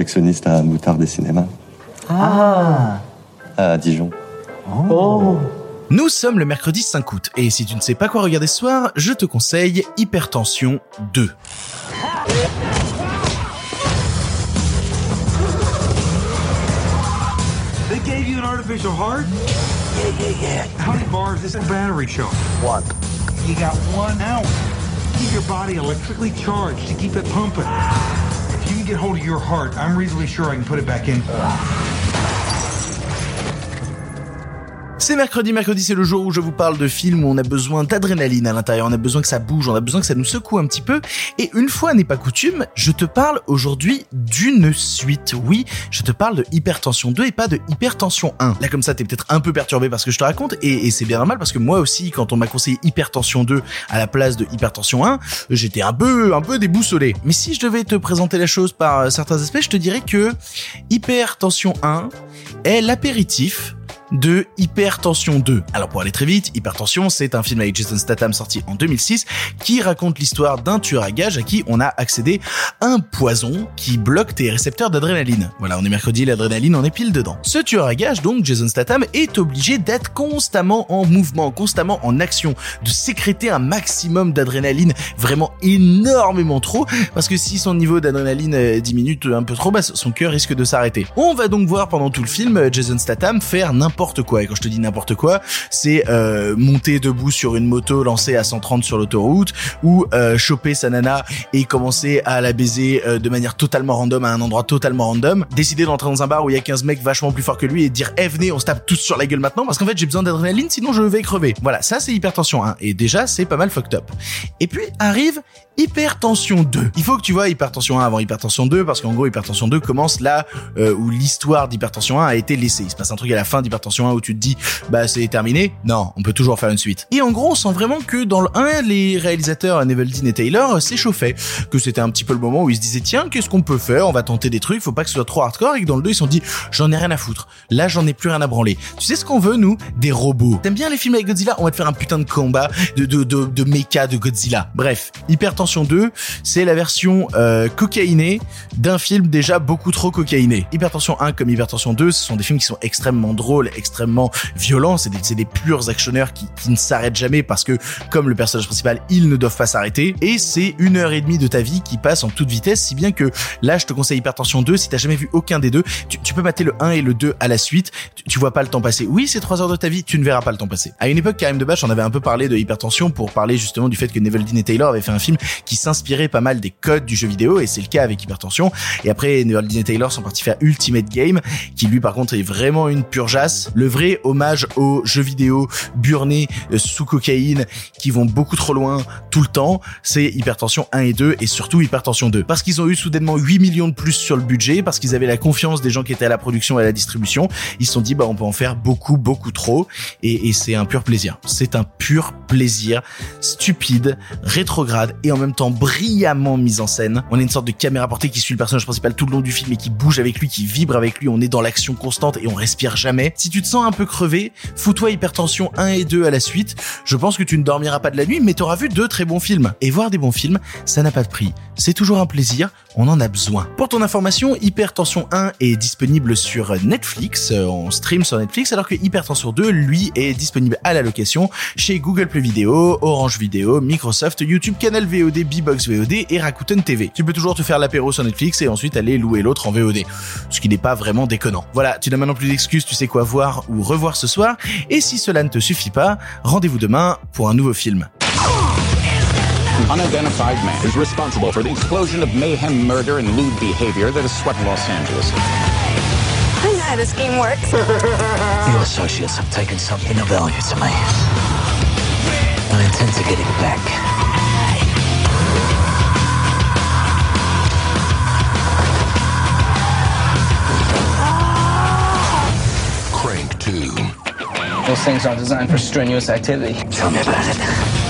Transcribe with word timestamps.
projectionniste 0.00 0.46
à 0.46 0.62
Moutarde 0.62 0.98
des 0.98 1.06
cinémas. 1.06 1.44
Ah 2.08 3.00
À 3.58 3.76
Dijon. 3.76 4.08
Oh 4.88 5.36
Nous 5.90 6.08
sommes 6.08 6.38
le 6.38 6.46
mercredi 6.46 6.80
5 6.80 7.12
août, 7.12 7.30
et 7.36 7.50
si 7.50 7.66
tu 7.66 7.74
ne 7.74 7.82
sais 7.82 7.94
pas 7.94 8.08
quoi 8.08 8.22
regarder 8.22 8.46
ce 8.46 8.56
soir, 8.56 8.92
je 8.96 9.12
te 9.12 9.26
conseille 9.26 9.84
Hypertension 9.98 10.80
2. 11.12 11.28
They 17.90 17.98
gave 18.06 18.26
you 18.26 18.38
an 18.38 18.44
artificial 18.44 18.92
heart? 18.92 19.26
Yeah, 19.28 20.18
yeah, 20.18 20.40
yeah. 20.40 20.66
How 20.78 20.92
many 20.92 21.06
bars 21.10 21.42
does 21.42 21.52
the 21.52 21.60
battery 21.68 22.06
show? 22.06 22.28
One. 22.64 22.84
You 23.46 23.54
got 23.56 23.74
one 23.94 24.18
hour. 24.22 24.44
Keep 25.18 25.32
your 25.32 25.42
body 25.42 25.74
electrically 25.74 26.30
charged 26.30 26.86
to 26.88 26.94
keep 26.94 27.16
it 27.16 27.26
pumping. 27.26 27.66
If 28.70 28.78
you 28.78 28.84
can 28.84 28.92
get 28.92 29.00
hold 29.00 29.18
of 29.18 29.24
your 29.24 29.40
heart, 29.40 29.76
I'm 29.76 29.98
reasonably 29.98 30.28
sure 30.28 30.48
I 30.48 30.54
can 30.54 30.64
put 30.64 30.78
it 30.78 30.86
back 30.86 31.08
in. 31.08 31.20
C'est 35.00 35.16
mercredi, 35.16 35.54
mercredi 35.54 35.82
c'est 35.82 35.94
le 35.94 36.04
jour 36.04 36.26
où 36.26 36.30
je 36.30 36.40
vous 36.40 36.52
parle 36.52 36.76
de 36.76 36.86
films 36.86 37.24
où 37.24 37.28
on 37.28 37.38
a 37.38 37.42
besoin 37.42 37.84
d'adrénaline 37.84 38.46
à 38.46 38.52
l'intérieur, 38.52 38.86
on 38.86 38.92
a 38.92 38.98
besoin 38.98 39.22
que 39.22 39.28
ça 39.28 39.38
bouge, 39.38 39.66
on 39.66 39.74
a 39.74 39.80
besoin 39.80 40.02
que 40.02 40.06
ça 40.06 40.14
nous 40.14 40.26
secoue 40.26 40.58
un 40.58 40.66
petit 40.66 40.82
peu, 40.82 41.00
et 41.38 41.50
une 41.54 41.70
fois 41.70 41.94
n'est 41.94 42.04
pas 42.04 42.18
coutume, 42.18 42.66
je 42.74 42.92
te 42.92 43.06
parle 43.06 43.40
aujourd'hui 43.46 44.04
d'une 44.12 44.74
suite. 44.74 45.34
Oui, 45.46 45.64
je 45.90 46.02
te 46.02 46.12
parle 46.12 46.36
de 46.36 46.44
Hypertension 46.52 47.12
2 47.12 47.24
et 47.24 47.32
pas 47.32 47.48
de 47.48 47.58
Hypertension 47.70 48.34
1. 48.40 48.56
Là 48.60 48.68
comme 48.68 48.82
ça 48.82 48.94
t'es 48.94 49.04
peut-être 49.04 49.24
un 49.30 49.40
peu 49.40 49.54
perturbé 49.54 49.88
parce 49.88 50.04
que 50.04 50.10
je 50.10 50.18
te 50.18 50.24
raconte, 50.24 50.54
et, 50.60 50.90
c'est 50.90 51.06
bien 51.06 51.16
normal 51.16 51.38
parce 51.38 51.52
que 51.52 51.58
moi 51.58 51.80
aussi 51.80 52.10
quand 52.10 52.34
on 52.34 52.36
m'a 52.36 52.46
conseillé 52.46 52.78
Hypertension 52.82 53.42
2 53.42 53.62
à 53.88 53.98
la 53.98 54.06
place 54.06 54.36
de 54.36 54.46
Hypertension 54.52 55.06
1, 55.06 55.18
j'étais 55.48 55.80
un 55.80 55.94
peu, 55.94 56.34
un 56.34 56.42
peu 56.42 56.58
déboussolé. 56.58 57.16
Mais 57.24 57.32
si 57.32 57.54
je 57.54 57.60
devais 57.60 57.84
te 57.84 57.94
présenter 57.94 58.36
la 58.36 58.46
chose 58.46 58.74
par 58.74 59.10
certains 59.10 59.40
aspects, 59.42 59.62
je 59.62 59.70
te 59.70 59.78
dirais 59.78 60.02
que 60.06 60.32
Hypertension 60.90 61.72
1 61.82 62.10
est 62.64 62.82
l'apéritif 62.82 63.74
de 64.12 64.46
Hypertension 64.58 65.38
2. 65.38 65.62
Alors 65.72 65.88
pour 65.88 66.00
aller 66.00 66.10
très 66.10 66.24
vite, 66.24 66.50
Hypertension, 66.54 67.10
c'est 67.10 67.34
un 67.34 67.42
film 67.42 67.60
avec 67.60 67.76
Jason 67.76 67.96
Statham 67.96 68.32
sorti 68.32 68.62
en 68.66 68.74
2006 68.74 69.26
qui 69.62 69.80
raconte 69.82 70.18
l'histoire 70.18 70.62
d'un 70.62 70.78
tueur 70.78 71.02
à 71.02 71.12
gages 71.12 71.38
à 71.38 71.42
qui 71.42 71.62
on 71.66 71.80
a 71.80 71.92
accédé 71.96 72.40
un 72.80 72.98
poison 72.98 73.68
qui 73.76 73.98
bloque 73.98 74.34
tes 74.34 74.50
récepteurs 74.50 74.90
d'adrénaline. 74.90 75.50
Voilà, 75.58 75.78
on 75.78 75.84
est 75.84 75.88
mercredi, 75.88 76.24
l'adrénaline 76.24 76.74
on 76.74 76.84
est 76.84 76.90
pile 76.90 77.12
dedans. 77.12 77.38
Ce 77.42 77.58
tueur 77.58 77.86
à 77.86 77.94
gages, 77.94 78.22
donc 78.22 78.44
Jason 78.44 78.68
Statham, 78.68 79.04
est 79.12 79.38
obligé 79.38 79.78
d'être 79.78 80.12
constamment 80.12 80.92
en 80.92 81.04
mouvement, 81.04 81.50
constamment 81.50 82.00
en 82.02 82.20
action, 82.20 82.54
de 82.84 82.90
sécréter 82.90 83.50
un 83.50 83.58
maximum 83.58 84.32
d'adrénaline, 84.32 84.92
vraiment 85.16 85.52
énormément 85.62 86.60
trop, 86.60 86.86
parce 87.14 87.28
que 87.28 87.36
si 87.36 87.58
son 87.58 87.74
niveau 87.74 88.00
d'adrénaline 88.00 88.54
euh, 88.54 88.80
diminue 88.80 89.18
un 89.32 89.42
peu 89.42 89.54
trop, 89.54 89.70
bah, 89.70 89.82
son 89.82 90.10
cœur 90.10 90.32
risque 90.32 90.54
de 90.54 90.64
s'arrêter. 90.64 91.06
On 91.16 91.34
va 91.34 91.48
donc 91.48 91.68
voir 91.68 91.88
pendant 91.88 92.10
tout 92.10 92.22
le 92.22 92.28
film 92.28 92.56
euh, 92.56 92.68
Jason 92.72 92.98
Statham 92.98 93.40
faire 93.40 93.72
n'importe 93.72 93.99
Et 94.40 94.46
quand 94.46 94.54
je 94.54 94.62
te 94.62 94.68
dis 94.68 94.80
n'importe 94.80 95.14
quoi, 95.14 95.40
c'est 95.70 96.08
euh, 96.08 96.54
monter 96.56 97.00
debout 97.00 97.30
sur 97.30 97.56
une 97.56 97.66
moto 97.66 98.02
lancée 98.02 98.34
à 98.34 98.44
130 98.44 98.82
sur 98.82 98.96
l'autoroute, 98.96 99.52
ou 99.82 100.06
euh, 100.14 100.38
choper 100.38 100.74
sa 100.74 100.88
nana 100.88 101.24
et 101.52 101.64
commencer 101.64 102.22
à 102.24 102.40
la 102.40 102.52
baiser 102.52 103.02
euh, 103.06 103.18
de 103.18 103.28
manière 103.28 103.56
totalement 103.56 103.96
random 103.96 104.24
à 104.24 104.32
un 104.32 104.40
endroit 104.40 104.62
totalement 104.62 105.08
random, 105.08 105.44
décider 105.54 105.84
d'entrer 105.84 106.08
dans 106.08 106.22
un 106.22 106.26
bar 106.26 106.44
où 106.44 106.50
il 106.50 106.54
y 106.54 106.58
a 106.58 106.62
15 106.62 106.84
mecs 106.84 107.02
vachement 107.02 107.30
plus 107.30 107.42
forts 107.42 107.58
que 107.58 107.66
lui 107.66 107.84
et 107.84 107.90
dire 107.90 108.12
eh 108.16 108.28
venez 108.28 108.52
on 108.52 108.58
se 108.58 108.64
tape 108.64 108.86
tous 108.86 108.96
sur 108.96 109.18
la 109.18 109.26
gueule 109.26 109.40
maintenant 109.40 109.66
parce 109.66 109.78
qu'en 109.78 109.86
fait 109.86 109.96
j'ai 109.98 110.06
besoin 110.06 110.22
d'adrénaline 110.22 110.70
sinon 110.70 110.92
je 110.92 111.02
vais 111.02 111.22
crever. 111.22 111.54
Voilà, 111.62 111.82
ça 111.82 112.00
c'est 112.00 112.12
hypertension 112.12 112.64
1 112.64 112.76
et 112.80 112.94
déjà 112.94 113.26
c'est 113.26 113.44
pas 113.44 113.56
mal 113.56 113.70
fucked 113.70 113.94
up. 113.94 114.10
Et 114.60 114.66
puis 114.66 114.82
arrive 114.98 115.42
Hypertension 115.80 116.62
2. 116.62 116.92
Il 116.96 117.02
faut 117.02 117.16
que 117.16 117.22
tu 117.22 117.32
vois 117.32 117.48
Hypertension 117.48 117.98
1 117.98 118.04
avant 118.04 118.18
Hypertension 118.18 118.66
2 118.66 118.84
parce 118.84 119.00
qu'en 119.00 119.14
gros 119.14 119.26
Hypertension 119.26 119.66
2 119.66 119.80
commence 119.80 120.20
là 120.20 120.46
euh, 120.76 120.92
où 120.94 121.08
l'histoire 121.08 121.68
d'Hypertension 121.68 122.20
1 122.20 122.26
a 122.26 122.34
été 122.34 122.54
laissée. 122.54 122.82
Il 122.82 122.90
se 122.90 122.96
passe 122.96 123.10
un 123.10 123.16
truc 123.16 123.32
à 123.32 123.34
la 123.34 123.44
fin 123.44 123.62
d'Hypertension 123.62 123.89
1 123.98 124.12
où 124.12 124.20
tu 124.20 124.34
te 124.34 124.40
dis 124.40 124.56
bah 124.90 125.08
c'est 125.08 125.26
terminé. 125.28 125.72
Non, 125.84 126.12
on 126.16 126.22
peut 126.22 126.32
toujours 126.32 126.58
faire 126.58 126.70
une 126.70 126.78
suite. 126.78 127.06
Et 127.10 127.20
en 127.20 127.30
gros 127.30 127.52
on 127.52 127.54
sent 127.54 127.72
vraiment 127.72 127.98
que 128.00 128.24
dans 128.24 128.40
le 128.40 128.48
1 128.54 128.82
les 128.82 129.18
réalisateurs 129.18 129.84
Neveldine 129.84 130.26
et 130.26 130.32
Taylor 130.32 130.80
s'échauffaient, 130.80 131.34
que 131.70 131.78
c'était 131.78 132.00
un 132.00 132.10
petit 132.10 132.24
peu 132.24 132.32
le 132.32 132.40
moment 132.40 132.62
où 132.64 132.70
ils 132.70 132.76
se 132.76 132.80
disaient 132.80 133.00
tiens 133.00 133.28
qu'est-ce 133.28 133.48
qu'on 133.48 133.62
peut 133.62 133.78
faire, 133.78 134.08
on 134.08 134.12
va 134.12 134.22
tenter 134.22 134.50
des 134.50 134.60
trucs, 134.60 134.82
faut 134.82 134.92
pas 134.92 135.02
que 135.02 135.10
ce 135.10 135.14
soit 135.14 135.24
trop 135.24 135.42
hardcore 135.42 135.76
et 135.76 135.80
que 135.82 135.86
dans 135.86 135.96
le 135.96 136.02
2 136.02 136.10
ils 136.10 136.14
se 136.14 136.18
sont 136.20 136.26
dit 136.26 136.42
j'en 136.70 136.92
ai 136.92 136.96
rien 136.96 137.10
à 137.10 137.16
foutre. 137.16 137.48
Là 137.70 137.88
j'en 137.88 138.06
ai 138.06 138.14
plus 138.14 138.28
rien 138.28 138.40
à 138.40 138.46
branler. 138.46 138.78
Tu 138.98 139.06
sais 139.06 139.16
ce 139.16 139.24
qu'on 139.24 139.38
veut 139.40 139.56
nous? 139.56 139.76
Des 139.96 140.12
robots. 140.12 140.58
T'aimes 140.62 140.74
bien 140.74 140.88
les 140.88 140.96
films 140.96 141.14
avec 141.14 141.26
Godzilla? 141.26 141.56
On 141.58 141.64
va 141.64 141.70
te 141.70 141.76
faire 141.76 141.88
un 141.88 141.92
putain 141.92 142.18
de 142.18 142.24
combat 142.24 142.70
de 142.96 143.06
de 143.06 143.24
de, 143.24 143.46
de 143.46 143.64
mecha 143.64 144.06
de 144.06 144.16
Godzilla. 144.16 144.70
Bref, 144.74 145.12
Hypertension 145.28 145.84
2, 145.84 146.10
c'est 146.42 146.64
la 146.64 146.74
version 146.74 147.28
euh, 147.34 147.68
cocaïnée 147.68 148.40
d'un 148.76 148.98
film 148.98 149.28
déjà 149.28 149.58
beaucoup 149.58 149.90
trop 149.90 150.10
cocaïné. 150.10 150.66
Hypertension 150.72 151.20
1 151.20 151.32
comme 151.32 151.50
Hypertension 151.50 151.92
2, 151.92 152.10
ce 152.10 152.24
sont 152.24 152.36
des 152.36 152.42
films 152.42 152.58
qui 152.58 152.66
sont 152.66 152.78
extrêmement 152.82 153.34
drôles, 153.34 153.70
extrêmement 153.80 154.30
violents, 154.56 154.96
c'est 154.96 155.10
des, 155.10 155.18
c'est 155.22 155.34
des 155.34 155.44
purs 155.44 155.88
actionneurs 155.88 156.32
qui, 156.32 156.46
qui 156.60 156.70
ne 156.70 156.76
s'arrêtent 156.76 157.16
jamais 157.16 157.42
parce 157.42 157.64
que 157.64 157.78
comme 158.10 158.28
le 158.28 158.34
personnage 158.34 158.66
principal, 158.66 159.00
ils 159.10 159.28
ne 159.28 159.36
doivent 159.36 159.56
pas 159.56 159.66
s'arrêter 159.66 160.14
et 160.20 160.38
c'est 160.38 160.74
une 160.78 160.96
heure 160.96 161.12
et 161.12 161.20
demie 161.20 161.38
de 161.38 161.46
ta 161.46 161.62
vie 161.62 161.80
qui 161.82 161.96
passe 161.98 162.22
en 162.22 162.28
toute 162.28 162.50
vitesse, 162.50 162.82
si 162.82 162.94
bien 162.94 163.12
que 163.12 163.30
là 163.62 163.78
je 163.78 163.86
te 163.86 163.92
conseille 163.92 164.18
Hypertension 164.18 164.62
2, 164.62 164.76
si 164.76 164.88
t'as 164.88 164.98
jamais 164.98 165.16
vu 165.16 165.28
aucun 165.32 165.58
des 165.58 165.70
deux, 165.70 165.82
tu, 166.08 166.18
tu 166.18 166.34
peux 166.34 166.42
mater 166.42 166.62
le 166.64 166.74
1 166.80 166.90
et 166.90 167.02
le 167.02 167.14
2 167.14 167.34
à 167.40 167.48
la 167.48 167.58
suite, 167.58 167.90
tu, 168.14 168.24
tu 168.24 168.38
vois 168.38 168.52
pas 168.52 168.62
le 168.62 168.68
temps 168.68 168.80
passer. 168.80 169.06
Oui, 169.08 169.26
c'est 169.26 169.40
3 169.40 169.62
heures 169.62 169.68
de 169.68 169.76
ta 169.76 169.88
vie, 169.88 170.04
tu 170.04 170.18
ne 170.18 170.24
verras 170.24 170.42
pas 170.42 170.52
le 170.52 170.58
temps 170.58 170.68
passer. 170.68 170.92
À 170.98 171.08
une 171.08 171.18
époque, 171.18 171.36
Karim 171.36 171.58
Debache 171.58 171.82
en 171.84 171.90
avait 171.90 172.02
un 172.02 172.10
peu 172.10 172.20
parlé 172.20 172.48
de 172.48 172.56
Hypertension 172.56 173.10
pour 173.10 173.32
parler 173.32 173.56
justement 173.56 173.88
du 173.88 173.96
fait 173.96 174.08
que 174.08 174.18
Neveldine 174.18 174.58
et 174.58 174.62
Taylor 174.62 174.90
avaient 174.90 175.00
fait 175.00 175.12
un 175.12 175.18
film 175.18 175.36
qui 175.64 175.76
s'inspirait 175.76 176.28
pas 176.28 176.40
mal 176.40 176.60
des 176.60 176.70
codes 176.70 177.06
du 177.06 177.16
jeu 177.16 177.28
vidéo 177.28 177.60
et 177.60 177.66
c'est 177.66 177.80
le 177.80 177.86
cas 177.86 178.02
avec 178.02 178.22
Hypertension. 178.22 178.72
Et 179.04 179.10
après, 179.10 179.44
Neveldine 179.44 179.80
et 179.80 179.84
Taylor 179.84 180.12
sont 180.12 180.22
partis 180.22 180.42
faire 180.42 180.56
Ultimate 180.60 181.08
Game, 181.08 181.40
qui 181.76 181.86
lui 181.86 182.00
par 182.00 182.14
contre 182.14 182.34
est 182.34 182.42
vraiment 182.42 182.88
une 182.88 183.04
purgeasse. 183.04 183.69
Le 183.74 183.86
vrai 183.86 184.20
hommage 184.24 184.66
aux 184.76 185.02
jeux 185.04 185.22
vidéo 185.22 185.68
burnés 185.96 186.48
euh, 186.72 186.78
sous 186.78 187.04
cocaïne 187.04 187.66
qui 187.98 188.10
vont 188.10 188.24
beaucoup 188.24 188.56
trop 188.56 188.72
loin 188.72 189.02
tout 189.30 189.42
le 189.42 189.46
temps, 189.46 189.80
c'est 190.02 190.24
Hypertension 190.24 190.86
1 190.92 191.00
et 191.00 191.12
2 191.12 191.36
et 191.40 191.46
surtout 191.46 191.80
Hypertension 191.80 192.30
2. 192.30 192.44
Parce 192.44 192.62
qu'ils 192.62 192.80
ont 192.80 192.88
eu 192.88 192.96
soudainement 192.96 193.36
8 193.36 193.58
millions 193.58 193.88
de 193.88 193.94
plus 193.94 194.12
sur 194.12 194.36
le 194.36 194.42
budget, 194.42 194.82
parce 194.82 194.98
qu'ils 194.98 195.14
avaient 195.14 195.26
la 195.26 195.36
confiance 195.36 195.80
des 195.80 195.90
gens 195.90 196.02
qui 196.02 196.12
étaient 196.12 196.26
à 196.26 196.28
la 196.28 196.38
production 196.38 196.78
et 196.78 196.82
à 196.82 196.84
la 196.86 196.92
distribution, 196.92 197.48
ils 197.78 197.86
se 197.86 197.92
sont 197.92 198.00
dit 198.00 198.14
bah 198.14 198.24
on 198.28 198.34
peut 198.34 198.44
en 198.44 198.52
faire 198.52 198.76
beaucoup 198.76 199.16
beaucoup 199.16 199.52
trop 199.52 199.86
et, 200.22 200.52
c'est 200.52 200.74
un 200.74 200.84
pur 200.84 201.04
plaisir. 201.04 201.38
C'est 201.46 201.74
un 201.74 201.84
pur 201.84 202.32
plaisir 202.48 203.02
stupide, 203.40 204.18
rétrograde 204.42 205.16
et 205.22 205.32
en 205.32 205.36
même 205.36 205.54
temps 205.54 205.70
brillamment 205.70 206.56
mis 206.56 206.80
en 206.80 206.86
scène. 206.86 207.22
On 207.30 207.38
a 207.38 207.42
une 207.42 207.48
sorte 207.48 207.66
de 207.66 207.72
caméra 207.72 208.08
portée 208.08 208.28
qui 208.30 208.40
suit 208.40 208.54
le 208.54 208.58
personnage 208.58 208.84
principal 208.84 209.14
tout 209.14 209.26
le 209.26 209.32
long 209.32 209.40
du 209.40 209.52
film 209.52 209.72
et 209.72 209.76
qui 209.76 209.90
bouge 209.90 210.18
avec 210.18 210.38
lui, 210.40 210.48
qui 210.48 210.66
vibre 210.66 210.96
avec 210.96 211.20
lui. 211.20 211.28
On 211.28 211.40
est 211.40 211.48
dans 211.48 211.60
l'action 211.60 211.94
constante 211.94 212.38
et 212.42 212.48
on 212.48 212.54
respire 212.54 212.96
jamais. 212.96 213.32
Tu 213.50 213.62
te 213.62 213.66
sens 213.66 213.86
un 213.86 213.92
peu 213.92 214.06
crevé, 214.06 214.52
fous-toi 214.76 215.10
Hypertension 215.10 215.70
1 215.76 215.86
et 215.88 216.04
2 216.04 216.24
à 216.24 216.30
la 216.30 216.40
suite. 216.40 216.76
Je 217.04 217.16
pense 217.16 217.36
que 217.36 217.42
tu 217.42 217.58
ne 217.58 217.62
dormiras 217.62 217.98
pas 217.98 218.10
de 218.10 218.16
la 218.16 218.26
nuit, 218.26 218.40
mais 218.40 218.54
t'auras 218.54 218.76
vu 218.76 218.88
deux 218.88 219.08
très 219.08 219.24
bons 219.24 219.40
films. 219.40 219.72
Et 219.80 219.90
voir 219.90 220.10
des 220.10 220.18
bons 220.18 220.32
films, 220.32 220.58
ça 220.84 221.02
n'a 221.02 221.10
pas 221.10 221.22
de 221.22 221.28
prix. 221.28 221.52
C'est 221.74 221.94
toujours 221.94 222.18
un 222.18 222.26
plaisir. 222.26 222.70
On 222.96 223.08
en 223.08 223.20
a 223.20 223.28
besoin. 223.28 223.68
Pour 223.76 223.88
ton 223.88 224.02
information, 224.02 224.56
Hypertension 224.60 225.28
1 225.32 225.52
est 225.60 225.76
disponible 225.76 226.36
sur 226.36 226.74
Netflix. 226.84 227.50
Euh, 227.52 227.64
On 227.64 227.90
stream 227.90 228.24
sur 228.24 228.38
Netflix, 228.38 228.72
alors 228.72 228.86
que 228.86 228.94
Hypertension 228.94 229.52
2, 229.52 229.70
lui, 229.70 230.10
est 230.14 230.34
disponible 230.34 230.76
à 230.84 230.92
la 230.92 231.02
location 231.02 231.50
chez 231.76 231.98
Google 232.00 232.26
Play 232.26 232.40
Video, 232.40 232.98
Orange 233.00 233.38
Video, 233.38 233.80
Microsoft, 233.80 234.40
YouTube, 234.40 234.74
Canal 234.78 235.06
VOD, 235.06 235.44
Bbox 235.44 235.88
VOD 235.88 236.26
et 236.28 236.40
Rakuten 236.40 236.82
TV. 236.82 237.10
Tu 237.14 237.24
peux 237.24 237.32
toujours 237.32 237.54
te 237.54 237.62
faire 237.62 237.78
l'apéro 237.78 238.12
sur 238.12 238.24
Netflix 238.24 238.60
et 238.62 238.68
ensuite 238.68 238.96
aller 238.96 239.18
louer 239.18 239.42
l'autre 239.42 239.68
en 239.68 239.72
VOD. 239.72 239.98
Ce 240.50 240.60
qui 240.60 240.68
n'est 240.68 240.78
pas 240.78 240.94
vraiment 240.94 241.26
déconnant. 241.26 241.64
Voilà, 241.72 241.98
tu 241.98 242.10
n'as 242.10 242.16
maintenant 242.16 242.34
plus 242.34 242.48
d'excuses, 242.48 242.84
tu 242.84 242.94
sais 242.94 243.06
quoi 243.06 243.22
voir 243.22 243.39
ou 243.68 243.82
revoir 243.82 244.16
ce 244.16 244.26
soir. 244.26 244.56
Et 244.88 245.00
si 245.00 245.18
cela 245.18 245.42
ne 245.42 245.48
te 245.48 245.58
suffit 245.58 245.90
pas, 245.90 246.18
rendez-vous 246.44 246.78
demain 246.78 247.18
pour 247.32 247.48
un 247.48 247.54
nouveau 247.54 247.74
film. 247.74 248.08
Unidentified 249.90 250.62
man 250.64 250.76
is 250.84 250.96
responsible 250.96 251.50
for 251.52 251.62
the 251.62 251.70
explosion 251.70 252.22
of 252.22 252.32
mayhem, 252.34 252.86
murder, 252.86 253.18
and 253.18 253.28
lewd 253.36 253.52
behavior 253.58 254.10
that 254.12 254.22
has 254.22 254.30
swept 254.30 254.58
Los 254.64 254.88
Angeles. 254.88 255.32
I 256.62 256.72
know 256.76 256.82
how 256.82 256.96
this 256.96 257.12
game 257.14 257.38
works. 257.38 257.72
You 258.70 258.78
associates 258.78 259.36
have 259.36 259.50
taken 259.50 259.78
something 259.78 260.18
of 260.20 260.28
value 260.28 260.60
to 260.60 260.76
me. 260.76 260.92
I 262.72 262.84
intend 262.84 263.12
to 263.14 263.22
get 263.24 263.38
it 263.38 263.46
back. 263.58 264.09
Crank 273.22 273.58
2. 273.58 273.90
Those 274.86 275.04
things 275.04 275.26
aren't 275.26 275.40
designed 275.40 275.68
for 275.68 275.76
strenuous 275.76 276.30
activity. 276.30 276.72
Tell 276.90 277.10
me 277.10 277.20
about 277.20 277.44
it. 277.54 278.09